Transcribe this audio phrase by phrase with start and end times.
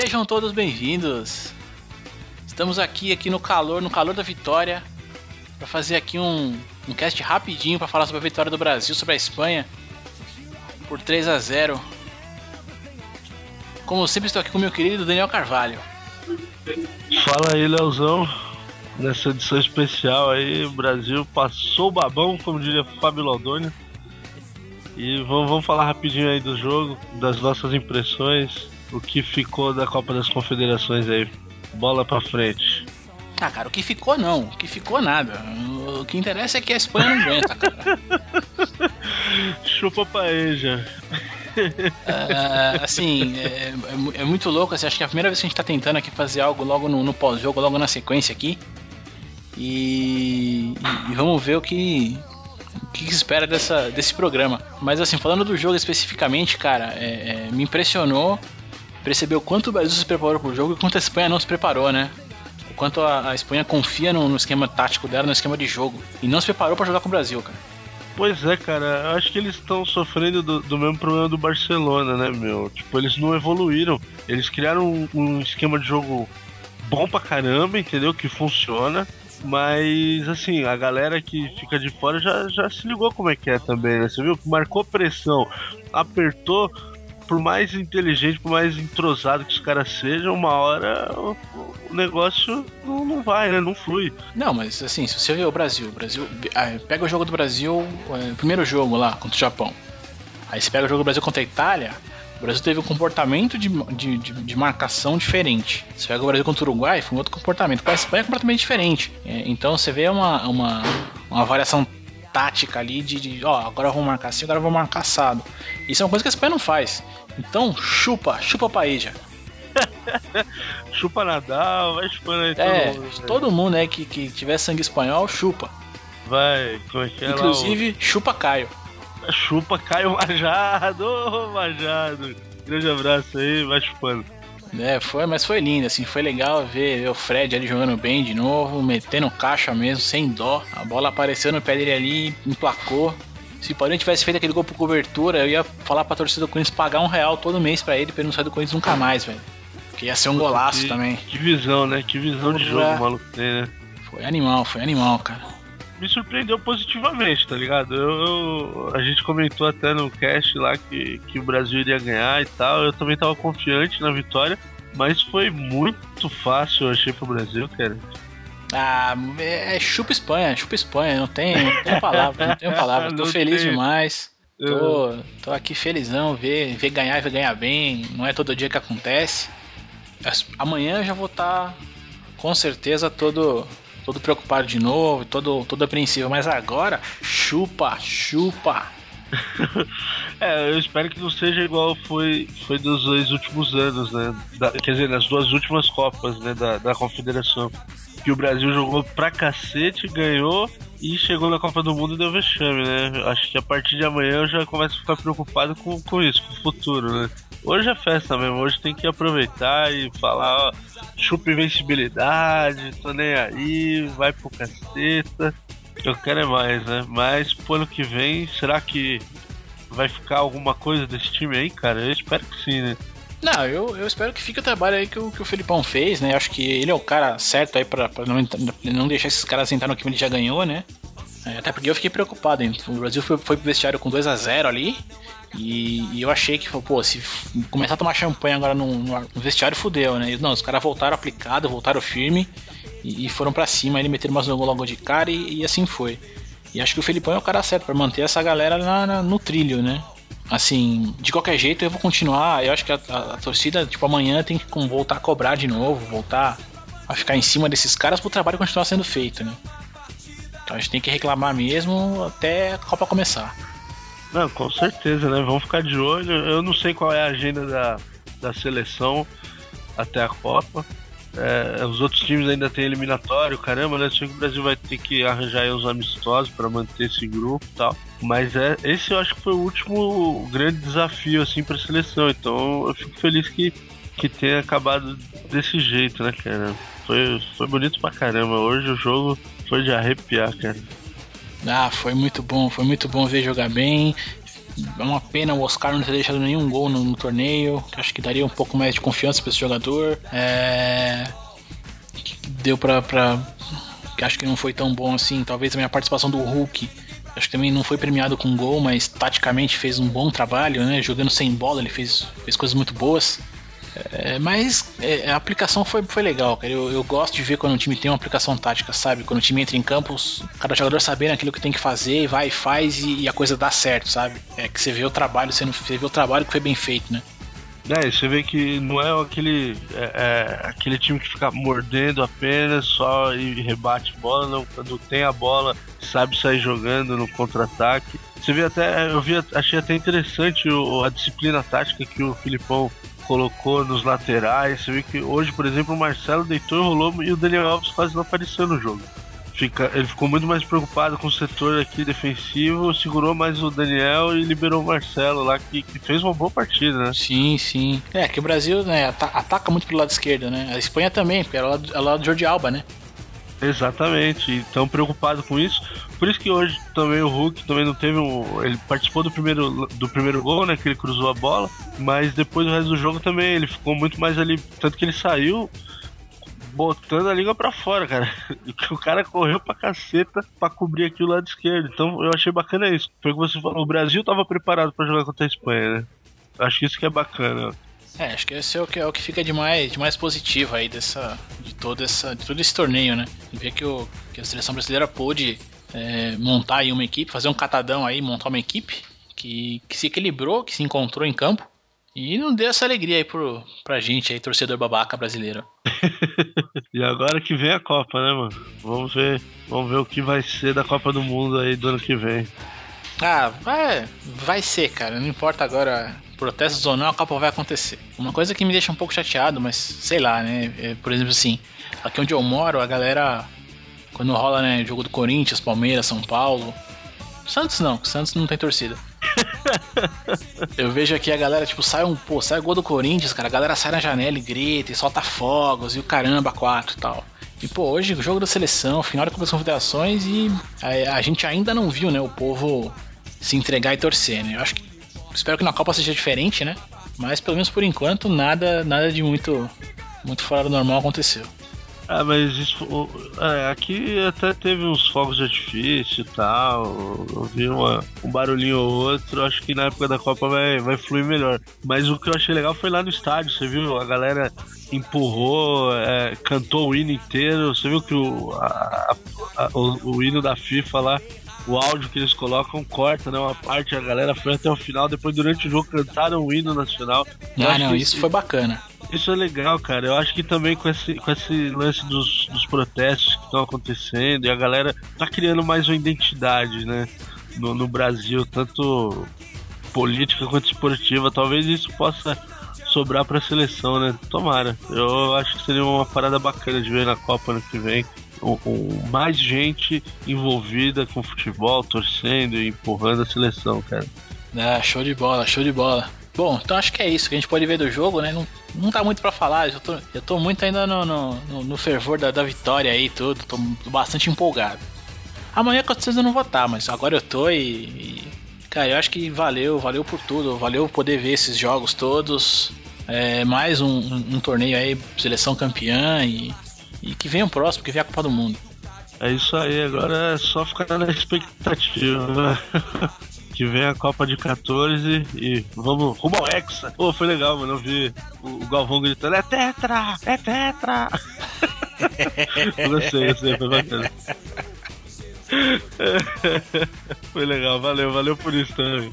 [0.00, 1.52] Sejam todos bem-vindos.
[2.44, 4.82] Estamos aqui aqui no calor, no calor da vitória,
[5.56, 6.58] para fazer aqui um,
[6.88, 9.64] um cast rapidinho para falar sobre a vitória do Brasil sobre a Espanha
[10.88, 11.80] por 3 a 0.
[13.86, 15.78] Como sempre estou aqui com meu querido Daniel Carvalho.
[17.24, 18.28] Fala aí, Leozão.
[18.98, 23.72] Nessa edição especial aí, o Brasil passou o babão, como diria Fábio Laudônio.
[24.96, 29.86] E vamos, vamos falar rapidinho aí do jogo, das nossas impressões, o que ficou da
[29.86, 31.30] Copa das Confederações aí.
[31.74, 32.86] Bola pra frente.
[33.40, 35.42] Ah, cara, o que ficou não, o que ficou nada.
[36.00, 37.98] O que interessa é que a Espanha não aguenta, cara.
[39.64, 40.86] Chupa paeja.
[41.56, 43.74] Uh, assim, é, é,
[44.20, 44.74] é, muito louco.
[44.74, 46.64] Assim, acho que é a primeira vez que a gente tá tentando aqui fazer algo
[46.64, 48.58] logo no, no pós-jogo, logo na sequência aqui.
[49.56, 52.18] E, e, e, vamos ver o que,
[52.82, 54.60] o que espera dessa, desse programa.
[54.80, 58.38] Mas assim, falando do jogo especificamente, cara, é, é, me impressionou
[59.04, 61.46] perceber o quanto o Brasil se preparou pro jogo e quanto a Espanha não se
[61.46, 62.10] preparou, né?
[62.70, 66.02] O quanto a, a Espanha confia no, no, esquema tático dela, no esquema de jogo.
[66.22, 67.56] E não se preparou para jogar com o Brasil, cara.
[68.16, 72.16] Pois é, cara, eu acho que eles estão sofrendo do, do, mesmo problema do Barcelona,
[72.16, 72.70] né, meu?
[72.70, 74.00] Tipo, eles não evoluíram.
[74.28, 76.28] Eles criaram um, um esquema de jogo
[76.88, 78.14] bom pra caramba, entendeu?
[78.14, 79.06] Que funciona.
[79.44, 83.50] Mas, assim, a galera que fica de fora já, já se ligou como é que
[83.50, 84.08] é também, né?
[84.08, 84.38] Você viu?
[84.46, 85.46] Marcou pressão,
[85.92, 86.70] apertou,
[87.26, 91.36] por mais inteligente, por mais entrosado que os caras sejam, uma hora o,
[91.90, 93.60] negócio não, não, vai, né?
[93.60, 94.12] Não flui.
[94.34, 96.28] Não, mas assim, se você vê o Brasil, o Brasil.
[96.54, 99.72] Ah, pega o jogo do Brasil, é, o primeiro jogo lá contra o Japão.
[100.50, 101.92] Aí você pega o jogo do Brasil contra a Itália,
[102.38, 105.84] o Brasil teve um comportamento de, de, de, de, marcação diferente.
[105.96, 107.82] Você pega o Brasil contra o Uruguai, foi um outro comportamento.
[107.82, 109.12] Com a Espanha é completamente diferente.
[109.24, 110.82] É, então você vê uma, uma,
[111.30, 111.86] uma variação
[112.34, 115.40] tática ali de, de ó, agora eu vou marcar assim, agora eu vou marcar assado.
[115.88, 117.00] Isso é uma coisa que a Espanha não faz.
[117.38, 119.14] Então chupa, chupa paeja.
[120.92, 123.02] chupa Nadal, vai chupando aí todo é, mundo.
[123.02, 123.10] Né?
[123.24, 125.70] Todo mundo né, que, que tiver sangue espanhol, chupa.
[126.26, 128.02] Vai, é é Inclusive, o...
[128.02, 128.68] chupa Caio.
[129.30, 132.34] Chupa Caio Majado, Majado.
[132.66, 134.24] Grande abraço aí, vai chupando.
[134.78, 138.34] É, foi, mas foi lindo, assim, foi legal ver, o Fred ali jogando bem de
[138.34, 140.62] novo, metendo caixa mesmo, sem dó.
[140.72, 143.14] A bola apareceu no pé dele ali, emplacou.
[143.60, 146.48] Se o Paulinho tivesse feito aquele gol por cobertura, eu ia falar pra torcida do
[146.48, 148.94] Corinthians pagar um real todo mês pra ele, pra ele não sair do Corinthians nunca
[148.96, 149.40] mais, velho.
[149.96, 151.16] Que ia ser um golaço que, também.
[151.16, 152.02] Que visão, né?
[152.06, 153.68] Que visão de jogo o maluco tem, né?
[154.10, 155.53] Foi animal, foi animal, cara
[156.04, 157.94] me surpreendeu positivamente, tá ligado?
[157.94, 162.42] Eu, eu, a gente comentou até no cast lá que, que o Brasil iria ganhar
[162.42, 162.84] e tal.
[162.84, 164.58] Eu também tava confiante na vitória,
[164.96, 167.96] mas foi muito fácil, eu achei, pro Brasil, cara.
[168.70, 173.08] Ah, é, é chupa Espanha, chupa Espanha, não tem, não tem palavra, não tenho palavra.
[173.16, 173.70] Tô feliz tem.
[173.70, 174.30] demais.
[174.58, 178.06] Tô, tô aqui felizão, ver, ver ganhar e ver ganhar bem.
[178.10, 179.48] Não é todo dia que acontece.
[180.58, 181.74] Amanhã eu já vou estar tá,
[182.36, 183.66] com certeza todo
[184.04, 186.28] todo preocupado de novo, todo, todo apreensivo.
[186.28, 188.86] Mas agora, chupa, chupa.
[190.40, 194.34] é, eu espero que não seja igual foi, foi dos dois últimos anos, né?
[194.58, 196.54] Da, quer dizer, nas duas últimas Copas, né?
[196.54, 197.70] Da, da Confederação.
[198.22, 202.32] Que o Brasil jogou pra cacete, ganhou e chegou na Copa do Mundo e deu
[202.32, 203.12] vexame, né?
[203.26, 206.42] Acho que a partir de amanhã eu já começo a ficar preocupado com, com isso,
[206.42, 207.30] com o futuro, né?
[207.64, 210.72] Hoje é festa mesmo, hoje tem que aproveitar e falar, ó,
[211.16, 215.54] chupa invencibilidade, tô nem aí, vai pro caceta.
[216.04, 217.04] Eu quero é mais, né?
[217.08, 219.18] Mas pro ano que vem, será que
[219.88, 222.00] vai ficar alguma coisa desse time aí, cara?
[222.00, 222.96] Eu espero que sim, né?
[223.40, 226.20] Não, eu, eu espero que fique o trabalho aí que o, que o Felipão fez,
[226.20, 226.34] né?
[226.34, 228.36] Acho que ele é o cara certo aí pra, pra não,
[228.84, 230.84] não deixar esses caras entrar no que ele já ganhou, né?
[231.46, 232.74] É, até porque eu fiquei preocupado, hein?
[232.88, 234.96] O Brasil foi, foi pro vestiário com 2 a 0 ali.
[235.56, 237.22] E, e, eu achei que, pô, se
[237.70, 240.36] começar a tomar champanhe agora no, no vestiário, fudeu, né?
[240.40, 242.48] Não, os caras voltaram aplicado, voltaram firme
[243.02, 244.00] e, e foram para cima.
[244.00, 246.18] Ele meteram mais gol logo de cara e, e, assim foi.
[246.74, 249.22] E acho que o Felipão é o cara certo para manter essa galera na, na,
[249.22, 250.02] no trilho, né?
[250.50, 252.64] Assim, de qualquer jeito eu vou continuar.
[252.64, 255.68] Eu acho que a, a, a torcida, tipo, amanhã tem que voltar a cobrar de
[255.68, 256.58] novo, voltar
[257.08, 259.52] a ficar em cima desses caras pro trabalho continuar sendo feito, né?
[260.64, 263.54] Então a gente tem que reclamar mesmo até a Copa começar.
[264.34, 265.40] Não, com certeza, né?
[265.42, 266.32] Vamos ficar de olho.
[266.32, 267.96] Eu não sei qual é a agenda da,
[268.40, 269.24] da seleção
[269.96, 270.84] até a Copa.
[271.36, 274.10] É, os outros times ainda têm eliminatório, caramba, né?
[274.10, 277.76] Sei que o Brasil vai ter que arranjar uns amistosos para manter esse grupo e
[277.76, 277.96] tal.
[278.20, 282.28] Mas é, esse eu acho que foi o último grande desafio assim para a seleção.
[282.28, 283.72] Então eu fico feliz que,
[284.16, 285.16] que tenha acabado
[285.48, 286.74] desse jeito, né, cara?
[287.06, 288.54] Foi, foi bonito pra caramba.
[288.54, 289.38] Hoje o jogo
[289.68, 290.76] foi de arrepiar, cara.
[291.66, 294.14] Ah, foi muito bom, foi muito bom ver jogar bem.
[294.98, 297.82] É uma pena o Oscar não ter deixado nenhum gol no, no torneio.
[297.96, 300.18] Acho que daria um pouco mais de confiança para esse jogador.
[300.32, 301.24] É...
[302.62, 303.40] Deu pra, pra.
[304.20, 305.44] Acho que não foi tão bom assim.
[305.44, 306.88] Talvez a participação do Hulk.
[307.36, 311.02] Acho que também não foi premiado com gol, mas taticamente fez um bom trabalho, né?
[311.02, 313.40] Jogando sem bola, ele fez, fez coisas muito boas.
[314.12, 316.72] É, mas é, a aplicação foi, foi legal, cara.
[316.72, 319.22] Eu, eu, gosto de ver quando um time tem uma aplicação tática, sabe?
[319.22, 322.48] Quando o time entra em campos, cada jogador sabendo aquilo que tem que fazer, vai
[322.48, 324.40] e faz e, a coisa dá certo, sabe?
[324.56, 327.12] É que você vê o trabalho sendo, você vê o trabalho que foi bem feito,
[327.12, 327.22] né?
[327.88, 332.86] É, você vê que não é aquele, é, é, aquele time que fica mordendo apenas
[332.86, 334.66] só e rebate bola, não.
[334.74, 338.18] Quando tem a bola, sabe sair jogando no contra-ataque.
[338.40, 342.90] Você vê até, eu vi, achei até interessante o, a disciplina tática que o Filipão
[343.26, 344.84] colocou nos laterais.
[344.84, 347.90] Você vê que hoje, por exemplo, o Marcelo deitou e rolou e o Daniel Alves
[347.90, 349.02] quase não apareceu no jogo.
[349.54, 354.36] Fica, ele ficou muito mais preocupado com o setor aqui defensivo, segurou mais o Daniel
[354.36, 357.12] e liberou o Marcelo lá, que, que fez uma boa partida, né?
[357.14, 358.02] Sim, sim.
[358.12, 360.72] É, que o Brasil né, ataca muito pelo lado esquerdo, né?
[360.74, 362.82] A Espanha também, porque lado, é lado do Jordi Alba, né?
[363.64, 365.82] Exatamente, então preocupado com isso.
[366.18, 368.62] Por isso que hoje também o Hulk também não teve um.
[368.62, 370.76] Ele participou do primeiro, do primeiro gol, né?
[370.76, 371.68] Que ele cruzou a bola,
[371.98, 374.58] mas depois do resto do jogo também ele ficou muito mais ali.
[374.80, 375.70] Tanto que ele saiu
[376.74, 378.30] botando a língua para fora, cara.
[378.90, 381.88] O cara correu pra caceta pra cobrir aqui o lado esquerdo.
[381.92, 383.10] Então eu achei bacana isso.
[383.22, 386.06] Foi o que você falou, o Brasil tava preparado para jogar contra a Espanha, né?
[386.58, 387.70] Acho que isso que é bacana.
[388.18, 390.16] É, acho que esse é o que, é o que fica de mais, de mais
[390.16, 393.24] positivo aí dessa, de, todo essa, de todo esse torneio, né?
[393.52, 395.58] Ver que, o, que a seleção brasileira pôde
[395.92, 399.02] é, montar aí uma equipe, fazer um catadão aí, montar uma equipe
[399.34, 401.66] que, que se equilibrou, que se encontrou em campo
[402.14, 405.64] e não deu essa alegria aí pro, pra gente aí, torcedor babaca brasileiro.
[406.94, 408.66] e agora que vem a Copa, né, mano?
[408.80, 411.98] Vamos ver, vamos ver o que vai ser da Copa do Mundo aí do ano
[411.98, 412.46] que vem.
[413.20, 415.18] Ah, vai, vai ser, cara.
[415.18, 417.98] Não importa agora protestos ou não, a Copa vai acontecer.
[418.18, 420.72] Uma coisa que me deixa um pouco chateado, mas sei lá, né?
[420.78, 421.58] É, por exemplo, assim,
[422.02, 423.44] aqui onde eu moro, a galera,
[424.12, 426.74] quando rola, né, jogo do Corinthians, Palmeiras, São Paulo.
[427.46, 428.96] Santos não, Santos não tem torcida.
[430.76, 433.50] eu vejo aqui a galera, tipo, sai um, pô, sai gol do Corinthians, cara, a
[433.50, 437.24] galera sai na janela e grita e solta fogos e o caramba, quatro e tal.
[437.62, 440.50] E, pô, hoje o jogo da seleção, final da Copa das Confederações e
[440.82, 442.92] a, a, gente ainda não viu, né, o povo
[443.40, 444.56] se entregar e torcer, né?
[444.56, 444.82] Eu acho que
[445.34, 446.76] Espero que na Copa seja diferente, né?
[447.18, 449.68] Mas pelo menos por enquanto nada, nada de muito,
[450.24, 451.44] muito fora do normal aconteceu.
[452.06, 453.08] Ah, mas isso,
[453.40, 456.84] é, aqui até teve uns fogos de artifício e tal.
[457.34, 459.42] Eu vi uma, um barulhinho ou outro.
[459.42, 461.58] Acho que na época da Copa vai, vai fluir melhor.
[461.82, 463.50] Mas o que eu achei legal foi lá no estádio.
[463.50, 463.96] Você viu?
[463.96, 464.52] A galera
[464.92, 467.74] empurrou, é, cantou o hino inteiro.
[467.74, 469.16] Você viu que o, a,
[469.56, 471.20] a, o, o hino da FIFA lá
[471.66, 473.38] o áudio que eles colocam corta, né?
[473.38, 476.74] Uma parte, a galera foi até o final, depois durante o jogo cantaram o hino
[476.74, 477.26] nacional.
[477.58, 478.82] ah, não, isso foi bacana.
[479.12, 480.06] Isso é legal, cara.
[480.06, 484.46] Eu acho que também com esse, com esse lance dos, dos protestos que estão acontecendo
[484.46, 487.08] e a galera tá criando mais uma identidade, né?
[487.58, 489.26] No, no Brasil, tanto
[489.92, 491.30] política quanto esportiva.
[491.30, 492.36] Talvez isso possa
[492.88, 494.14] sobrar para a seleção, né?
[494.28, 494.76] Tomara.
[494.90, 498.04] Eu acho que seria uma parada bacana de ver na Copa ano que vem
[498.44, 504.06] com mais gente envolvida com futebol, torcendo e empurrando a seleção, cara.
[504.56, 506.08] É, show de bola, show de bola.
[506.36, 508.32] Bom, então acho que é isso que a gente pode ver do jogo, né?
[508.32, 511.76] Não, não tá muito para falar, eu tô, eu tô muito ainda no, no, no
[511.76, 513.56] fervor da, da vitória aí tudo, tô
[513.88, 514.80] bastante empolgado.
[515.54, 518.24] Amanhã com certeza eu não vou estar, mas agora eu tô e, e,
[518.74, 522.72] Cara, eu acho que valeu, valeu por tudo, valeu poder ver esses jogos todos.
[523.06, 526.52] É, mais um, um, um torneio aí, seleção campeã e
[527.04, 528.58] e que venha o próximo, que venha a Copa do Mundo.
[529.20, 532.58] É isso aí, agora é só ficar na expectativa.
[533.54, 536.90] que vem a Copa de 14 e vamos rumo ao Hexa.
[536.90, 537.74] Pô, foi legal, mano.
[537.74, 540.16] Eu vi o Galvão gritando: é Tetra!
[540.26, 541.08] É Tetra!
[542.88, 544.10] gostei, eu sei, foi bacana.
[547.32, 549.12] foi legal, valeu, valeu por isso também.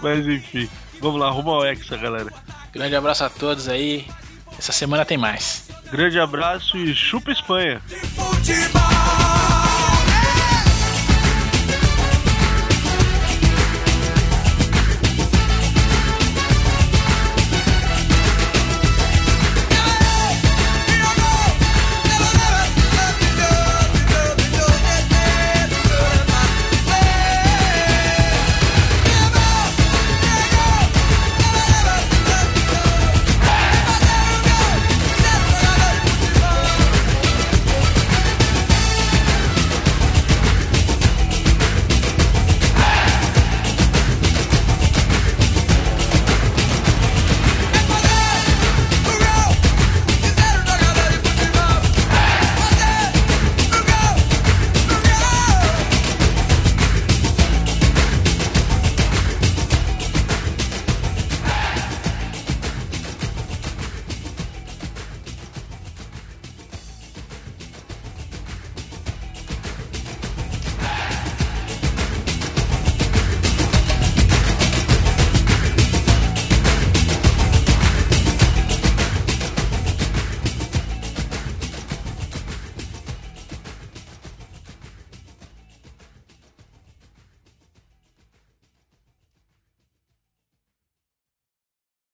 [0.00, 0.68] Mas enfim,
[1.00, 2.32] vamos lá, rumo ao Hexa, galera.
[2.72, 4.06] Grande abraço a todos aí.
[4.56, 5.71] Essa semana tem mais.
[5.92, 7.82] Grande abraço e chupa Espanha.